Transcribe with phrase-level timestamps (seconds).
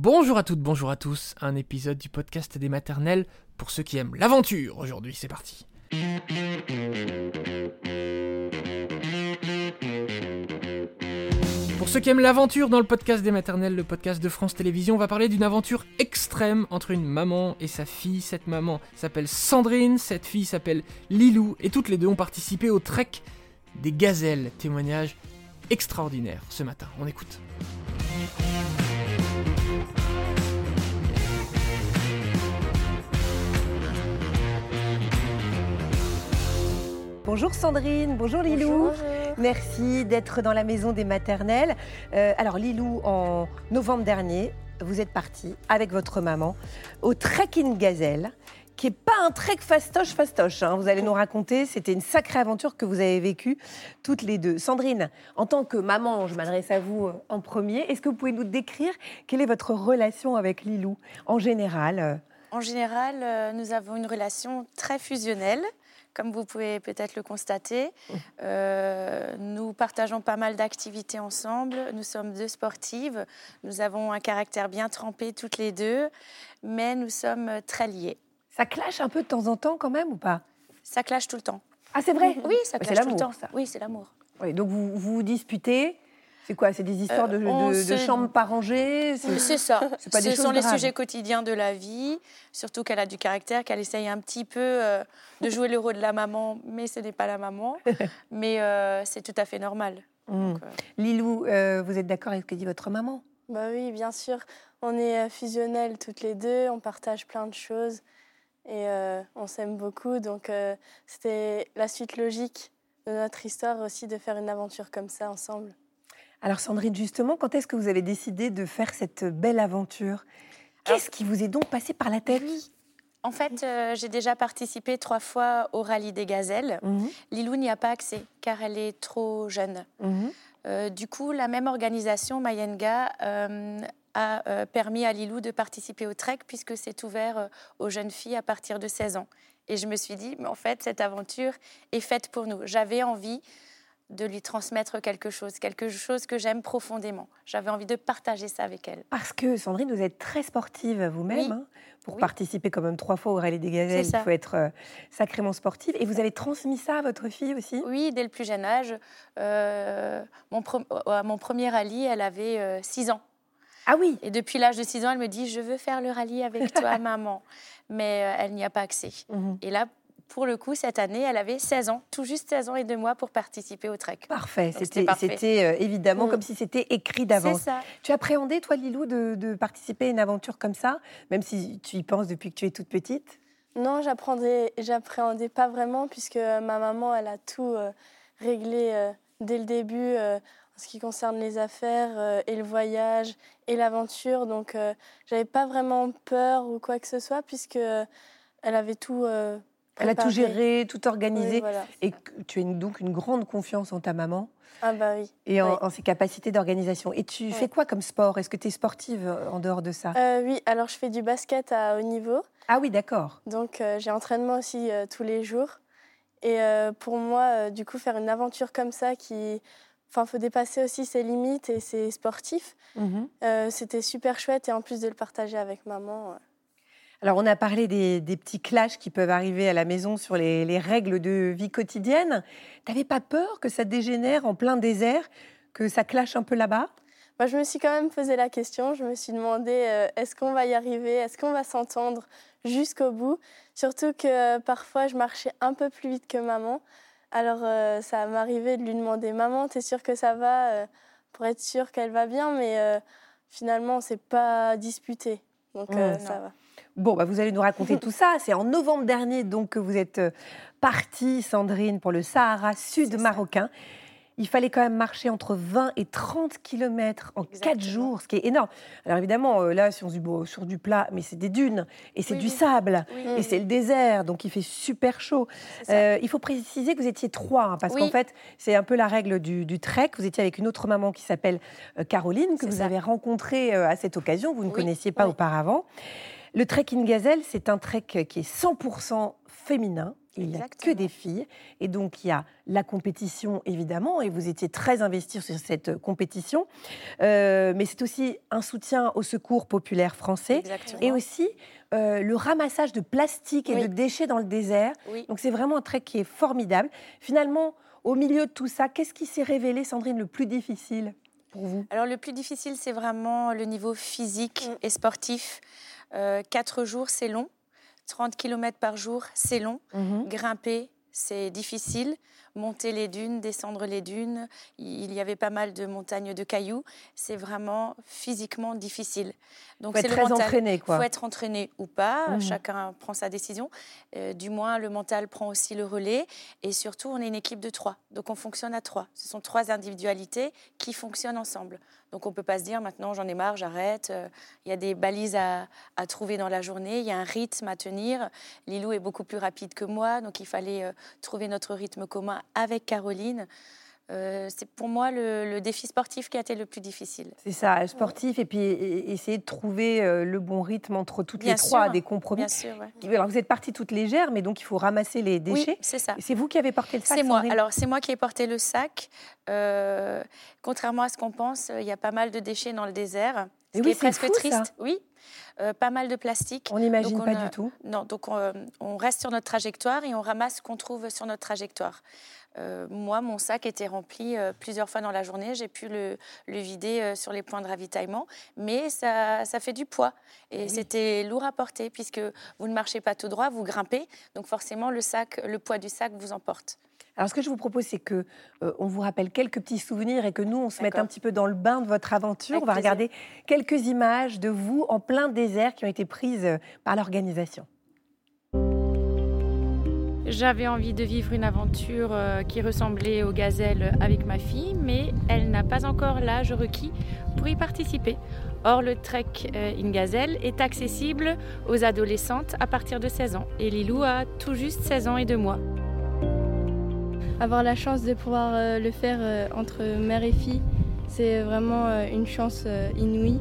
[0.00, 3.98] Bonjour à toutes, bonjour à tous, un épisode du podcast des maternelles pour ceux qui
[3.98, 4.78] aiment l'aventure.
[4.78, 5.66] Aujourd'hui, c'est parti.
[11.78, 14.94] Pour ceux qui aiment l'aventure dans le podcast des maternelles, le podcast de France Télévisions,
[14.94, 18.20] on va parler d'une aventure extrême entre une maman et sa fille.
[18.20, 22.78] Cette maman s'appelle Sandrine, cette fille s'appelle Lilou, et toutes les deux ont participé au
[22.78, 23.10] trek
[23.82, 24.52] des gazelles.
[24.58, 25.16] Témoignage
[25.70, 26.86] extraordinaire ce matin.
[27.00, 27.40] On écoute.
[37.28, 38.88] Bonjour Sandrine, bonjour Lilou.
[39.36, 41.76] Merci d'être dans la maison des maternelles.
[42.14, 46.56] Euh, alors Lilou, en novembre dernier, vous êtes partie avec votre maman
[47.02, 48.32] au Trekking Gazelle,
[48.76, 50.62] qui n'est pas un trek fastoche fastoche.
[50.62, 50.76] hein.
[50.76, 53.58] Vous allez nous raconter, c'était une sacrée aventure que vous avez vécue
[54.02, 54.56] toutes les deux.
[54.56, 57.80] Sandrine, en tant que maman, je m'adresse à vous euh, en premier.
[57.90, 58.94] Est-ce que vous pouvez nous décrire
[59.26, 62.22] quelle est votre relation avec Lilou en général?
[62.52, 65.60] En général, euh, nous avons une relation très fusionnelle,
[66.14, 67.90] comme vous pouvez peut-être le constater.
[68.42, 71.76] Euh, nous partageons pas mal d'activités ensemble.
[71.94, 73.24] Nous sommes deux sportives.
[73.64, 76.08] Nous avons un caractère bien trempé toutes les deux,
[76.62, 78.18] mais nous sommes très liées.
[78.50, 80.42] Ça clash un peu de temps en temps quand même ou pas?
[80.82, 81.60] Ça clash tout le temps.
[81.94, 82.36] Ah c'est vrai?
[82.44, 83.32] Oui, ça clash tout le temps.
[83.32, 83.48] ça.
[83.52, 84.12] Oui, c'est l'amour.
[84.40, 85.98] Oui, donc vous, vous disputez.
[86.48, 89.80] C'est quoi C'est des histoires de, Euh, de- de se- chambres pas rangées C'est- ça.
[89.98, 90.72] c'est pas des Ce sont les graves.
[90.72, 92.18] sujets quotidiens de la vie,
[92.52, 95.04] surtout qu'elle a du caractère, qu'elle essaye un petit peu euh,
[95.42, 97.76] de jouer le rôle de la maman, mais ce n'est pas la maman.
[98.30, 99.96] mais euh, c'est tout à fait normal.
[100.26, 100.52] Mm.
[100.54, 103.22] Donc, euh, Lilou, euh, vous êtes d'accord avec ce que dit votre maman?
[103.50, 104.38] Bah oui, bien sûr.
[104.80, 107.96] On est fusionnelles toutes les deux, on partage plein de choses
[108.64, 110.18] et euh, on s'aime beaucoup.
[110.18, 110.74] Donc euh,
[111.06, 112.72] c'était la suite logique
[113.06, 115.74] de notre histoire aussi de faire une aventure comme ça ensemble.
[116.40, 120.24] Alors Sandrine, justement, quand est-ce que vous avez décidé de faire cette belle aventure?
[120.84, 122.42] Qu'est-ce qui vous est donc passé par la tête?
[122.44, 122.72] Oui.
[123.24, 126.78] En fait, euh, j'ai déjà participé trois fois au rallye des gazelles.
[126.82, 129.84] Mhm, Lilou n'y a pas accès car elle est trop jeune.
[130.00, 130.30] mhm.
[130.66, 133.80] Euh, du coup, la même organisation, Mayenga, euh,
[134.14, 137.48] a permis à Lilou de participer au trek puisque c'est ouvert
[137.78, 139.28] aux jeunes filles à partir de 16 ans.
[139.68, 141.52] Et je me suis dit, mais en fait, cette aventure
[141.92, 142.60] est faite pour nous.
[142.64, 143.40] J'avais envie
[144.10, 147.28] de lui transmettre quelque chose, quelque chose que j'aime profondément.
[147.44, 149.04] J'avais envie de partager ça avec elle.
[149.10, 151.38] Parce que Sandrine, vous êtes très sportive vous-même.
[151.38, 151.48] Oui.
[151.52, 151.64] hein.
[152.04, 152.20] Pour Oui.
[152.20, 154.68] participer quand même trois fois au Rallye des Gazelles, il faut être euh,
[155.10, 155.94] sacrément sportive.
[156.00, 157.82] Et vous avez transmis ça à votre fille aussi?
[157.84, 158.94] Oui, dès le plus jeune âge.
[159.38, 163.20] Euh, mon, pre- à mon premier rallye, elle avait 6 ans.
[163.86, 166.10] Ah oui Et depuis l'âge de 6 ans, elle me dit, je veux faire le
[166.10, 167.42] rallye avec toi, maman.
[167.90, 169.10] Mais euh, elle n'y a pas accès.
[169.28, 169.58] Mhm.
[169.62, 169.86] Et là,
[170.28, 172.96] pour le coup, cette année, elle avait 16 ans, tout juste 16 ans et 2
[172.96, 174.18] mois pour participer au trek.
[174.28, 176.30] Parfait, c'était euh, évidemment Mm.
[176.30, 177.62] comme si c'était écrit C'est d'avance.
[177.62, 177.80] ça.
[178.02, 180.98] Tu appréhendais, toi, Lilou, de, de participer à une aventure comme ça,
[181.30, 183.40] même si tu y penses depuis que tu es toute petite?
[183.76, 187.90] Non, j'appréhendais, j'appréhendais pas vraiment puisque ma maman, elle a tout euh,
[188.40, 192.64] réglé euh, dès le début euh, en ce qui concerne les affaires euh, et le
[192.64, 193.34] voyage
[193.66, 194.46] et l'aventure.
[194.46, 194.94] Donc, euh,
[195.26, 198.04] j'avais pas vraiment peur ou quoi que ce soit puisque euh,
[198.62, 199.24] elle avait tout.
[200.00, 201.60] Elle a tout géré, tout Oui, organisé.
[201.60, 201.86] voilà.
[202.02, 202.12] Et
[202.46, 204.48] tu as donc une grande confiance en ta maman
[204.82, 205.32] Ah bah oui.
[205.46, 205.78] et en, Oui.
[205.80, 207.12] en ses capacités d'organisation.
[207.12, 207.52] Et tu Oui.
[207.52, 208.38] fais quoi comme sport?
[208.38, 210.12] Est-ce que tu es sportive euh, en dehors de ça?
[210.16, 212.42] Euh, oui, alors je fais du basket à haut niveau.
[212.68, 213.40] Ah oui, d'accord.
[213.46, 215.80] Donc euh, j'ai entraînement aussi euh, tous les jours.
[216.42, 216.58] Et
[217.00, 219.60] pour moi, du coup, faire une aventure comme ça qui...
[220.08, 222.76] Enfin, faut dépasser aussi ses limites et ses sportifs.
[223.42, 226.36] Euh, C'était super chouette et en plus de le partager avec maman.
[227.20, 230.36] Alors, on a parlé des, des petits clashs qui peuvent arriver à la maison sur
[230.36, 232.44] les, les règles de vie quotidienne.
[232.84, 235.28] T'avais pas peur que ça dégénère en plein désert,
[235.74, 236.88] que ça clash un peu là-bas?
[237.40, 238.94] Moi, je me suis quand même posé la question.
[238.94, 241.12] Je me suis demandé euh, est-ce qu'on va y arriver?
[241.14, 242.22] Est-ce qu'on va s'entendre
[242.64, 243.40] jusqu'au bout?
[243.74, 246.80] Surtout que euh, parfois, je marchais un peu plus vite que maman.
[247.32, 250.86] Alors, euh, ça m'arrivait de lui demander Maman, t'es sûre que ça va
[251.32, 252.52] Pour être sûre qu'elle va bien?
[252.52, 253.00] Mais
[253.50, 255.40] finalement, on s'est pas disputé.
[255.74, 256.52] Donc, Mmh, ça va.
[256.98, 258.36] Bon, bah, vous allez nous raconter tout ça.
[258.40, 260.30] C'est en novembre dernier donc que vous êtes euh,
[260.80, 263.70] partie, Sandrine, pour le Sahara sud marocain.
[264.40, 267.82] Il fallait quand même marcher entre 20 et 30 kilomètres en 4 Exactement.
[267.92, 268.68] jours, ce qui est énorme.
[269.04, 271.86] Alors évidemment, euh, là, si on se dit sur du plat, mais c'est des dunes
[272.14, 272.52] et c'est Oui, du oui.
[272.52, 275.48] sable Oui, et c'est le désert, donc il fait super chaud.
[275.90, 278.94] Euh, il faut préciser que vous étiez trois, hein, parce qu'en fait, c'est un peu
[278.94, 280.12] la règle du, du trek.
[280.18, 281.58] Vous étiez avec une autre maman qui s'appelle
[282.08, 282.84] Caroline, que vous ça.
[282.84, 284.54] avez rencontrée à cette occasion.
[284.54, 285.84] Vous ne connaissiez pas auparavant.
[286.54, 290.14] Le trek in gazelle, c'est un trek qui est 100% féminin.
[290.36, 291.46] il n'y a que des filles.
[291.80, 295.96] Et donc, il y a la compétition, évidemment, et vous étiez très investis sur cette
[295.98, 296.66] compétition.
[297.22, 300.62] Euh, mais c'est aussi un soutien au secours populaire français.
[301.00, 301.48] Et aussi
[301.92, 304.92] euh, le ramassage de plastique et de déchets dans le désert.
[305.28, 306.88] Donc, c'est vraiment un trek qui est formidable.
[307.20, 307.74] Finalement,
[308.04, 311.14] au milieu de tout ça, qu'est-ce qui s'est révélé, Sandrine, le plus difficile?
[311.50, 311.86] Pour vous?
[311.90, 314.76] Alors, le plus difficile, c'est vraiment le niveau physique mm.
[314.82, 315.60] et sportif.
[316.14, 317.48] Euh, quatre jours, c'est long.
[318.08, 319.80] 30 km par jour, c'est long.
[319.92, 320.28] Mhm.
[320.28, 322.16] Grimper, c'est difficile.
[322.58, 326.82] Monter les dunes, descendre les dunes, il y avait pas mal de montagnes de cailloux.
[327.14, 329.32] C'est vraiment physiquement difficile.
[329.80, 330.96] Donc c'est très entraîné, quoi.
[330.96, 332.30] Faut être entraîné ou pas.
[332.30, 332.40] Mhm.
[332.40, 333.70] Chacun prend sa décision.
[334.16, 336.26] Euh, du moins, le mental prend aussi le relais.
[336.64, 337.96] Et surtout, on est une équipe de trois.
[338.10, 339.06] Donc on fonctionne à trois.
[339.14, 341.78] Ce sont trois individualités qui fonctionnent ensemble.
[342.12, 344.10] Donc on ne peut pas se dire maintenant j'en ai marre, j'arrête.
[344.10, 344.28] Euh,
[344.64, 345.66] il y a des balises à,
[346.08, 348.30] trouver dans la journée, il y a un rythme à tenir.
[348.66, 352.40] Lilou est beaucoup plus rapide que moi, donc il fallait euh, trouver notre rythme commun
[352.54, 353.46] avec Caroline.
[354.10, 357.30] Euh, c'est pour moi le, défi sportif qui a été le plus difficile.
[357.44, 361.54] C'est ça, sportif, et puis essayer de trouver euh, le bon rythme entre toutes les
[361.56, 362.42] trois, des compromis.
[362.42, 362.74] Bien sûr,
[363.06, 365.72] Alors vous êtes partie toute légère, mais donc il faut ramasser les déchets.
[365.72, 366.14] Oui, c'est ça.
[366.20, 367.42] C'est vous qui avez porté le sac C'est moi.
[367.50, 369.10] Alors c'est moi qui ai porté le sac.
[369.50, 370.22] Euh,
[370.62, 373.48] contrairement à ce qu'on pense, il y a pas mal de déchets dans le désert.
[373.74, 374.74] Ce qui est presque triste.
[374.78, 374.98] Oui,
[375.78, 376.70] pas mal de plastique.
[376.72, 377.72] On n'imagine pas du tout.
[377.84, 381.26] Non, donc on, on, reste sur notre trajectoire et on ramasse ce qu'on trouve sur
[381.26, 382.02] notre trajectoire.
[382.58, 385.54] Euh, moi, mon sac était rempli euh, plusieurs fois dans la journée.
[385.54, 388.26] J'ai pu le, vider euh, sur les points de ravitaillement,
[388.56, 390.12] mais ça, fait du poids.
[390.50, 392.20] Et c'était lourd à porter puisque
[392.58, 394.08] vous ne marchez pas tout droit, vous grimpez.
[394.34, 396.78] Donc forcément, le sac, le poids du sac vous emporte.
[397.18, 398.24] Alors, ce que je vous propose, c'est que
[398.78, 401.32] on vous rappelle quelques petits souvenirs et que nous, on se mette un petit peu
[401.32, 402.60] dans le bain de votre aventure.
[402.62, 403.10] on va regarder
[403.46, 407.66] quelques images de vous en plein désert qui ont été prises par l'organisation.
[410.30, 415.14] J'avais envie de vivre une aventure euh, qui ressemblait aux gazelles avec ma fille, mais
[415.28, 416.92] elle n'a pas encore l'âge requis
[417.38, 418.18] pour y participer.
[418.62, 419.24] Or, le trek
[419.54, 424.26] euh, in gazelle est accessible aux adolescentes à partir de 16 ans et Lilou a
[424.38, 425.58] tout juste 16 ans et 2 mois.
[427.40, 429.18] Avoir la chance de pouvoir euh, le faire
[429.54, 430.62] entre mère et fille,
[431.08, 433.40] c'est vraiment une chance inouïe.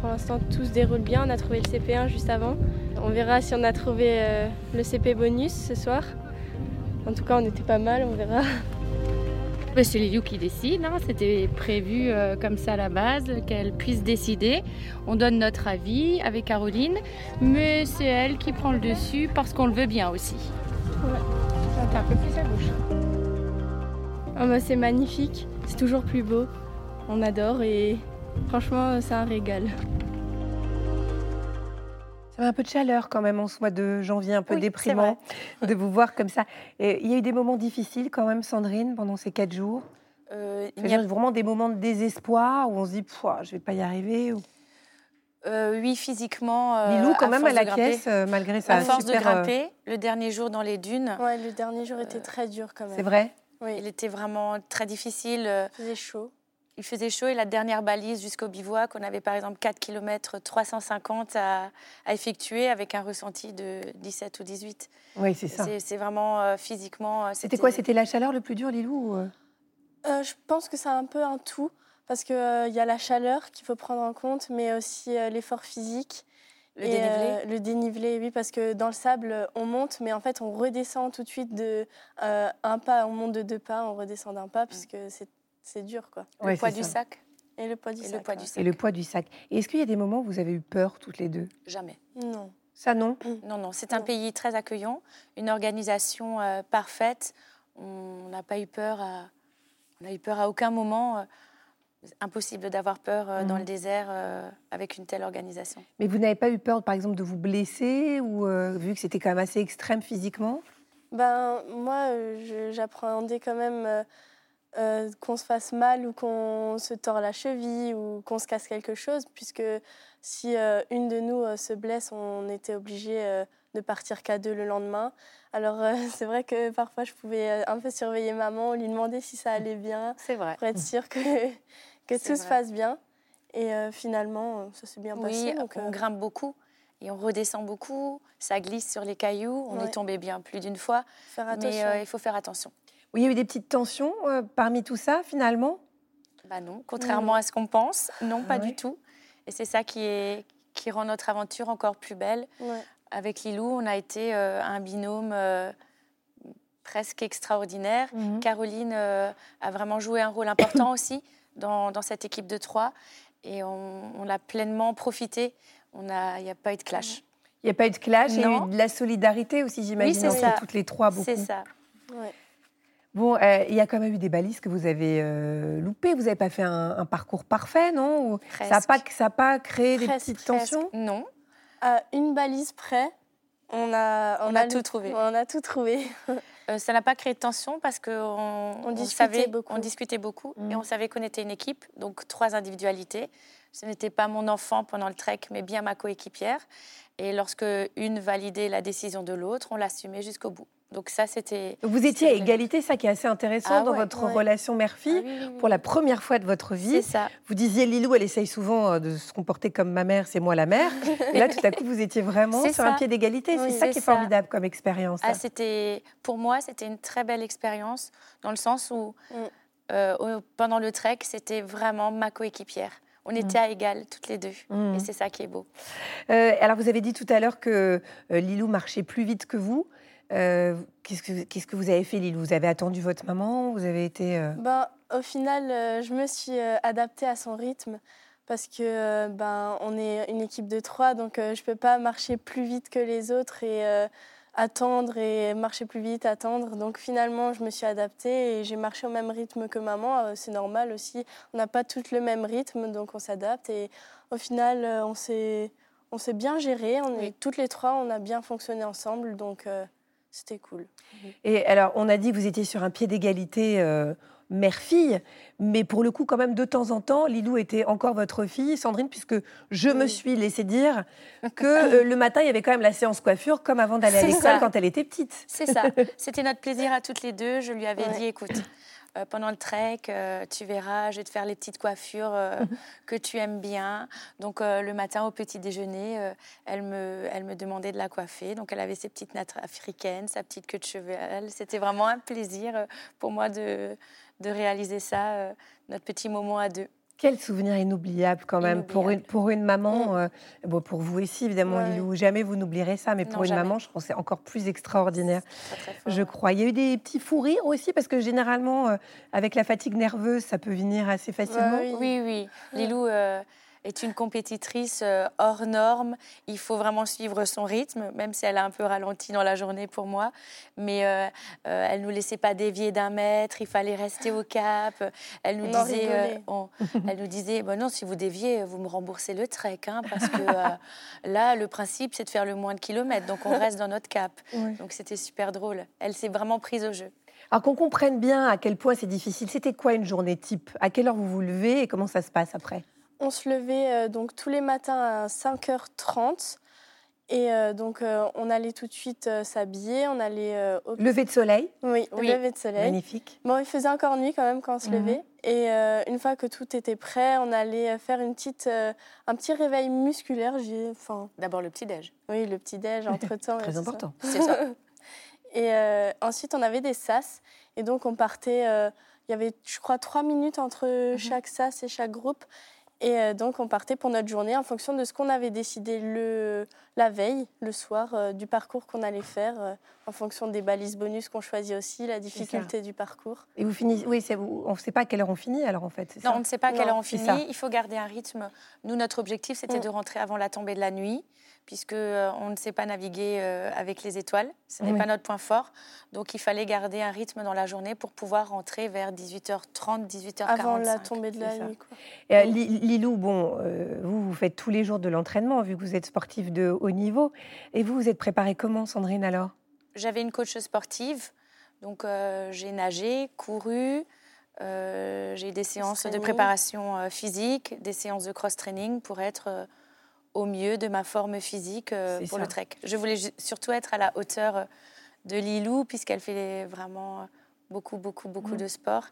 [0.00, 1.24] Pour l'instant, tout se déroule bien.
[1.26, 2.56] On a trouvé le CP1 juste avant.
[3.02, 6.02] On verra si on a trouvé euh, le CP bonus ce soir.
[7.06, 8.42] En tout cas, on était pas mal, on verra.
[9.82, 10.96] C'est Liliou qui décide, hein.
[11.06, 14.62] c'était prévu euh, comme ça à la base, qu'elle puisse décider.
[15.06, 16.98] On donne notre avis avec Caroline,
[17.40, 20.34] mais c'est elle qui prend le dessus parce qu'on le veut bien aussi.
[21.04, 21.29] Ouais.
[21.96, 22.70] Un peu plus à gauche.
[24.40, 26.46] Oh, bah, c'est magnifique, c'est toujours plus beau.
[27.08, 27.98] On adore et
[28.48, 29.68] Franchement, c'est un régal.
[32.30, 34.56] Ça met un peu de chaleur quand même en ce mois de janvier, un peu
[34.56, 35.18] déprimant
[35.62, 36.44] de vous voir comme ça.
[36.78, 39.82] Et il y a eu des moments difficiles quand même, Sandrine, pendant ces quatre jours?
[40.32, 43.04] Euh, Il y a vraiment des moments de désespoir où on se dit,
[43.42, 44.32] je ne vais pas y arriver
[45.46, 46.76] euh, oui, physiquement.
[46.76, 49.96] Euh, Lilou, quand même, à la caisse, euh, malgré sa À force de grimper, le
[49.96, 51.16] dernier jour dans les dunes.
[51.20, 52.96] Ouais, le dernier jour était très dur quand même.
[52.96, 53.76] C'est vrai Oui.
[53.78, 55.48] Il était vraiment très difficile.
[55.78, 56.30] Il faisait chaud
[56.80, 60.38] il faisait chaud et la dernière balise jusqu'au bivouac, on avait par exemple 4 km
[60.38, 61.70] 350 à,
[62.08, 64.88] effectuer avec un ressenti de 17 ou 18.
[65.16, 65.66] Oui, c'est ça.
[65.78, 67.26] C'est vraiment euh, physiquement.
[67.26, 70.22] Euh, c'était quoi C'était la chaleur le plus dur, Lilou euh?
[70.22, 71.70] Je pense que c'est un peu un tout
[72.10, 75.62] parce qu'il il y a la chaleur qu'il faut prendre en compte, mais aussi l'effort
[75.62, 76.26] physique.
[76.74, 80.40] Le dénivelé Le dénivelé, oui, parce que dans le sable, on monte, mais en fait,
[80.40, 81.86] on redescend tout de suite de
[82.20, 85.28] un pas, on monte de deux pas, on redescend d'un pas, puisque c'est
[85.62, 86.26] c'est dur, quoi.
[86.42, 87.20] le poids du sac.
[87.58, 88.58] Et le poids du, sac, le poids du sac.
[88.58, 89.26] Et le poids du sac.
[89.50, 91.46] Et est-ce qu'il y a des moments où vous avez eu peur toutes les deux?
[91.66, 91.98] Jamais.
[92.16, 92.50] Non.
[92.72, 93.16] Ça, non?
[93.44, 93.72] Non, non.
[93.72, 95.02] C'est un pays très accueillant,
[95.36, 97.34] une organisation euh, parfaite.
[97.76, 99.28] On n'a pas eu peur à...
[100.00, 101.26] On n'a eu peur à aucun moment.
[102.04, 103.60] Euh, impossible d'avoir peur euh, dans mhm.
[103.60, 104.08] le désert
[104.70, 105.82] avec une telle organisation.
[105.98, 108.46] Mais vous n'avez pas eu peur, par exemple, de vous blesser ou
[108.78, 110.62] vu que c'était quand même assez extrême physiquement?
[111.12, 112.10] Ben moi,
[112.70, 114.04] j'appréhendais quand même
[114.78, 118.68] euh, qu'on se fasse mal ou qu'on se tord la cheville ou qu'on se casse
[118.68, 119.62] quelque chose, puisque
[120.20, 124.54] si euh, une de nous euh, se blesse, on était obligé de partir qu'à deux
[124.54, 125.12] le lendemain.
[125.52, 125.78] Alors
[126.14, 129.76] c'est vrai que parfois je pouvais un peu surveiller maman, lui demander si ça allait
[129.76, 130.56] bien, vrai.
[130.58, 131.18] pour être sûr que,
[132.06, 132.98] que tout se passe bien.
[133.52, 135.54] Et finalement, ça s'est bien passé.
[135.54, 136.54] Donc, on grimpe beaucoup
[137.00, 138.20] et on redescend beaucoup.
[138.38, 139.66] Ça glisse sur les cailloux.
[139.68, 141.04] On est tombé bien plus d'une fois.
[141.30, 142.70] Faire mais il faut faire attention.
[143.12, 145.78] Oui, il y a eu des petites tensions euh, parmi tout ça, finalement?
[146.44, 148.98] Bah Non, contrairement à ce qu'on pense, non, pas du tout.
[149.46, 152.46] Et c'est ça qui, est, qui rend notre aventure encore plus belle.
[153.10, 155.34] Avec Lilou, on a été un binôme
[156.84, 158.08] presque extraordinaire.
[158.12, 158.40] Mhm.
[158.40, 161.22] Caroline a vraiment joué un rôle important aussi
[161.56, 162.92] dans, dans cette équipe de trois
[163.44, 165.54] et on, on a pleinement profité.
[165.94, 167.22] Il n'y a, a pas eu de clash.
[167.62, 168.66] Il n'y a pas eu de clash, il y a Non.
[168.66, 170.54] eu de la solidarité aussi, j'imagine, Oui, c'est entre ça.
[170.58, 171.10] toutes les trois.
[171.10, 171.24] Beaucoup.
[171.24, 171.64] C'est ça.
[172.14, 172.32] Ouais.
[173.12, 176.14] Bon, euh, il y a quand même eu des balises que vous avez euh, loupées.
[176.14, 178.34] Vous n'avez pas fait un, un parcours parfait, non?
[178.34, 178.78] Ou Ça
[179.18, 180.70] n'a pas, créé des Presque, petites presque.
[180.72, 181.26] tensions Non,
[181.80, 183.10] À une balise près,
[183.70, 185.12] on a, on a tout trouvé.
[185.14, 186.06] On a tout trouvé.
[186.68, 189.72] Euh, ça n'a pas créé de tension parce qu'on On discutait savait, beaucoup.
[189.72, 193.28] on discutait beaucoup et on savait qu'on était une équipe, donc trois individualités.
[193.72, 196.60] Ce n'était pas mon enfant pendant le trek, mais bien ma coéquipière.
[197.18, 197.64] Et lorsque
[197.96, 200.68] une validait la décision de l'autre, on l'assumait jusqu'au bout.
[200.92, 201.78] Donc ça, c'était...
[201.82, 204.32] Vous étiez à égalité, ça qui est assez intéressant Ah dans ouais, votre ouais.
[204.32, 205.22] relation Ah mère-fille.
[205.24, 205.58] oui, oui, oui.
[205.58, 207.28] Pour la première fois de votre C'est vie, ça.
[207.46, 210.56] vous disiez Lilou, elle essaye souvent euh, de se comporter comme ma mère, c'est moi
[210.56, 210.90] la mère.
[211.32, 213.56] Et là, tout à coup, vous étiez vraiment C'est sur un pied d'égalité.
[213.56, 214.12] C'est ça c'est qui est ça.
[214.14, 215.20] formidable comme expérience.
[215.22, 218.10] Ah, c'était, pour moi, c'était une très belle expérience
[218.42, 219.34] dans le sens où, Mm.
[219.92, 222.92] euh, pendant le trek, c'était vraiment ma coéquipière.
[223.24, 224.52] On était à égal toutes les deux.
[224.70, 224.94] Mhm.
[224.94, 225.66] Et c'est ça qui est beau.
[226.30, 228.00] Euh, alors, vous avez dit tout à l'heure que
[228.32, 229.86] euh, Lilou marchait plus vite que vous.
[230.32, 233.72] Euh, qu'est-ce, que, qu'est-ce que vous avez fait, Lilou Vous avez attendu votre maman?
[233.72, 234.38] Vous avez été.
[234.38, 237.98] euh, Ben, au final, euh, je me suis adaptée à son rythme
[238.46, 242.36] parce que ben, on est une équipe de trois, donc je ne peux pas marcher
[242.36, 243.84] plus vite que les autres et
[244.54, 246.74] attendre et marcher plus vite, attendre.
[246.76, 250.34] Donc finalement, je me suis adaptée et j'ai marché au même rythme que maman.
[250.34, 251.24] C'est normal aussi.
[251.54, 253.70] On n'a pas toutes le même rythme, donc on s'adapte.
[253.70, 253.88] Et
[254.32, 255.70] au final, on s'est
[256.10, 257.00] on s'est bien géré.
[257.02, 257.34] On est Oui.
[257.38, 259.68] toutes les trois, on a bien fonctionné ensemble, donc
[260.30, 260.86] c'était cool.
[261.44, 264.14] Et alors, on a dit que vous étiez sur un pied d'égalité euh,
[264.48, 265.20] mère-fille,
[265.58, 268.76] mais pour le coup, quand même, de temps en temps, Lilou était encore votre fille,
[268.76, 269.34] Sandrine, puisque
[269.70, 271.04] je me suis laissé dire
[271.56, 271.66] que
[272.00, 274.22] euh, le matin, il y avait quand même la séance coiffure, comme avant d'aller à
[274.22, 275.32] l'école quand elle était petite.
[275.46, 275.82] C'est ça.
[276.16, 277.60] C'était notre plaisir à toutes les deux.
[277.60, 278.18] Je lui avais Ouais.
[278.18, 278.50] dit, écoute,
[279.16, 282.56] euh, pendant le trek, euh, tu verras, je vais te faire les petites coiffures euh,
[283.06, 284.08] que tu aimes bien.
[284.38, 286.32] Donc le matin au petit déjeuner,
[286.64, 288.54] elle, me, elle me demandait de la coiffer.
[288.54, 291.50] Donc elle avait ses petites nattes africaines, sa petite queue de cheval.
[291.50, 292.86] C'était vraiment un plaisir
[293.18, 293.96] pour moi de,
[294.40, 295.52] de réaliser ça,
[295.88, 296.88] notre petit moment à deux.
[297.20, 300.28] Quel souvenir inoubliable quand même pour une, pour une maman, euh,
[300.64, 301.90] bon, pour vous aussi évidemment Ouais.
[301.90, 303.62] Lilou, jamais vous n'oublierez ça, mais Non, pour une jamais.
[303.62, 305.42] maman, je pense que c'est encore plus extraordinaire.
[305.46, 305.94] Fort.
[306.06, 306.52] Je crois.
[306.54, 308.96] Il y a eu des petits fous rires aussi, parce que généralement, euh,
[309.34, 311.78] avec la fatigue nerveuse, ça peut venir assez facilement.
[311.80, 312.48] Ouais, Oui, oui.
[312.72, 313.42] Lilou euh,
[313.84, 316.16] est une compétitrice euh, hors norme.
[316.46, 319.56] Il faut vraiment suivre son rythme, même si elle a un peu ralenti dans la
[319.56, 320.32] journée pour moi.
[320.76, 321.26] Mais euh,
[321.66, 324.94] euh, elle ne nous laissait pas dévier d'un mètre, il fallait rester au cap.
[325.42, 326.42] Elle nous On disait, euh, rigolait.
[326.46, 326.68] on-
[327.08, 329.80] elle nous disait bah non, si vous déviez, vous me remboursez le trek.
[329.86, 330.42] hein, parce que
[331.24, 333.26] là, le principe, c'est de faire le moins de kilomètres.
[333.26, 334.32] Donc on reste dans notre cap.
[334.78, 335.86] Donc c'était super drôle.
[335.98, 337.10] Elle s'est vraiment prise au jeu.
[337.50, 340.70] Alors qu'on comprenne bien à quel point c'est difficile, c'était quoi une journée type?
[340.80, 342.84] À quelle heure vous vous levez et comment ça se passe après?
[343.20, 346.56] On se levait euh, donc tous les matins à 5h30
[347.28, 350.96] et euh, donc euh, on allait tout de suite euh, s'habiller, on allait euh, au
[350.96, 352.26] Lever de soleil, oui, Oui.
[352.26, 352.82] lever de soleil.
[352.90, 353.38] magnifique.
[353.44, 354.94] Bon, il faisait encore nuit quand même quand on se Mhm.
[354.94, 358.92] levait et euh, une fois que tout était prêt, on allait faire une petite euh,
[359.26, 362.12] un petit réveil musculaire, j'ai enfin D'abord le petit-déj.
[362.30, 364.12] oui, le petit déj entre-temps Très et important.
[364.22, 364.58] C'est ça.
[365.52, 367.42] Et euh, ensuite, on avait des sas.
[367.76, 368.68] Et donc, on partait.
[368.68, 368.88] euh,
[369.28, 372.44] il y avait, je crois, trois minutes entre chaque sas et chaque groupe.
[373.02, 376.00] Et euh, donc, on partait pour notre journée en fonction de ce qu'on avait décidé
[376.00, 376.66] le,
[376.96, 379.74] la veille, le soir, euh, du parcours qu'on allait faire, euh,
[380.06, 383.46] en fonction des balises bonus qu'on choisit aussi, la difficulté du parcours.
[383.56, 384.22] Et vous finissez, oui,
[384.66, 386.16] on ne sait pas à quelle heure on finit alors en fait.
[386.16, 387.24] Non, ça on ne sait pas à quelle Non, heure on finit.
[387.24, 387.38] ça.
[387.48, 388.50] Il faut garder un rythme.
[388.84, 389.82] Nous, notre objectif, c'était Mm.
[389.82, 391.24] de rentrer avant la tombée de la nuit,
[391.70, 394.50] puisque euh, on ne sait pas naviguer euh, avec les étoiles.
[394.66, 394.98] Ce n'est Oui.
[394.98, 395.70] pas notre point fort.
[396.12, 400.42] Donc, il fallait garder un rythme dans la journée pour pouvoir rentrer vers 18h30, 18h45.
[400.48, 401.76] Avant la tombée de la nuit.
[401.76, 401.96] Quoi.
[402.32, 403.56] Euh, Li- Lilou, bon,
[404.02, 406.90] vous, vous faites tous les jours de l'entraînement vu que vous êtes sportif de haut
[406.90, 407.30] niveau.
[407.72, 409.50] Et vous, vous êtes préparée comment, Sandrine, alors?
[409.94, 411.30] J'avais une coach sportive,
[411.82, 414.02] donc euh, j'ai nagé, couru.
[414.60, 419.68] euh, j'ai eu des séances de préparation physique, des séances de cross-training pour être
[420.34, 422.44] au mieux de ma forme physique euh, pour ça.
[422.44, 422.68] le trek.
[422.84, 424.64] Je voulais surtout être à la hauteur euh,
[425.24, 427.24] de Lilou, puisqu'elle fait vraiment euh,
[427.70, 428.58] beaucoup, beaucoup, beaucoup Mm.
[428.58, 429.04] de sport.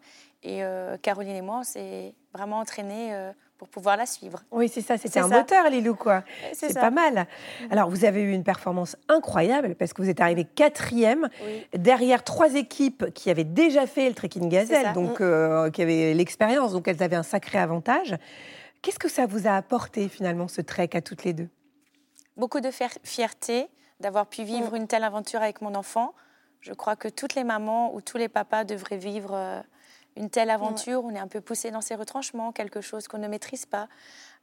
[0.43, 4.45] Et euh, Caroline et moi, on s'est vraiment entraînés euh, pour pouvoir la suivre.
[4.53, 5.37] Oui, c'est ça, c'était un ça.
[5.39, 6.23] moteur, Lilou, quoi.
[6.53, 7.27] C'est pas mal.
[7.73, 11.67] Alors, vous avez eu une performance incroyable parce que vous êtes arrivé quatrième Oui.
[11.77, 16.73] derrière trois équipes qui avaient déjà fait le trekking gazelle, donc euh, qui avaient l'expérience,
[16.73, 18.15] donc elles avaient un sacré avantage.
[18.83, 21.49] Qu'est-ce que ça vous a apporté finalement ce trek à toutes les deux?
[22.37, 23.69] Beaucoup de fier- fierté
[24.01, 26.15] d'avoir pu vivre une telle aventure avec mon enfant.
[26.61, 29.61] Je crois que toutes les mamans ou tous les papas devraient vivre euh,
[30.17, 31.05] une telle aventure.
[31.05, 33.89] On est un peu poussé dans ses retranchements, quelque chose qu'on ne maîtrise pas,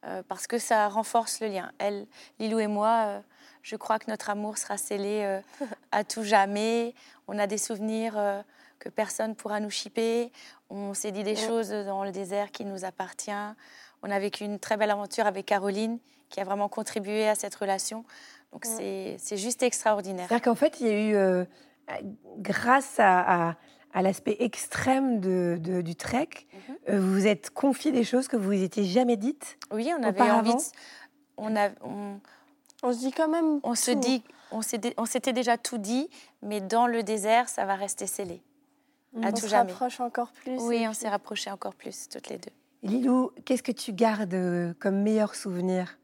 [0.06, 1.72] euh, parce que ça renforce le lien.
[1.77, 2.06] Elle,
[2.39, 3.20] Lilou et moi, euh,
[3.62, 5.39] je crois que notre amour sera scellé
[5.92, 6.94] à tout jamais.
[7.27, 8.44] On a des souvenirs
[8.80, 10.32] que personne pourra nous chipper.
[10.70, 13.32] On s'est dit des choses dans le désert qui nous appartient.
[14.05, 17.55] On a vécu une très belle aventure avec Caroline, qui a vraiment contribué à cette
[17.55, 18.05] relation.
[18.53, 20.27] Donc c'est juste extraordinaire.
[20.29, 21.45] C'est-à-dire qu'en fait, il y a eu,
[22.38, 23.57] grâce à
[23.95, 26.27] à l'aspect extrême de, du trek.
[26.29, 26.75] Mhm.
[26.89, 30.03] Euh, vous vous êtes confié des choses que vous vous étiez jamais dites Oui, on
[30.03, 30.53] avait envie.
[31.38, 31.69] on, a,
[32.83, 33.62] on, se dit quand même.
[33.63, 34.21] On se dit,
[34.51, 34.62] on
[35.05, 36.09] s'était déjà tout dit,
[36.41, 38.43] mais dans le désert, ça va rester scellé.
[39.24, 40.59] À on tout se rapproche encore plus.
[40.59, 42.51] Oui, on s'est rapprochés encore plus, toutes les deux.
[42.86, 45.98] Lilou, qu'est-ce que tu gardes euh, comme meilleur souvenir?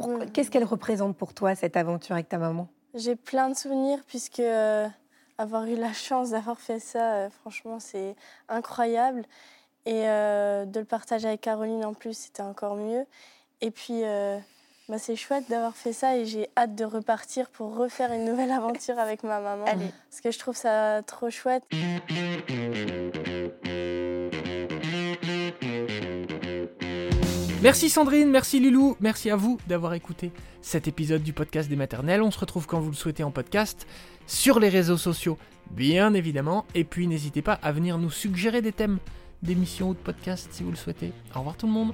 [0.00, 0.24] Hmm.
[0.32, 2.68] Qu'est-ce qu'elle représente pour toi, cette aventure avec ta maman?
[2.94, 4.88] J'ai plein de souvenirs, puisque euh,
[5.36, 8.16] avoir eu la chance d'avoir fait ça, euh, franchement, c'est
[8.48, 9.22] incroyable.
[9.84, 13.04] Et euh, de le partager avec Caroline en plus, c'était encore mieux.
[13.60, 14.02] Et puis,
[14.88, 18.50] bah, c'est chouette d'avoir fait ça et j'ai hâte de repartir pour refaire une nouvelle
[18.50, 19.64] aventure avec ma maman.
[19.66, 19.90] Allez.
[20.08, 21.64] Parce que je trouve ça trop chouette.
[27.60, 30.30] Merci Sandrine, merci Lilou, merci à vous d'avoir écouté
[30.62, 32.22] cet épisode du podcast des maternelles.
[32.22, 33.84] On se retrouve quand vous le souhaitez en podcast,
[34.28, 35.36] sur les réseaux sociaux
[35.72, 38.98] bien évidemment, et puis n'hésitez pas à venir nous suggérer des thèmes
[39.42, 41.12] d'émissions ou de podcasts si vous le souhaitez.
[41.34, 41.92] Au revoir tout le monde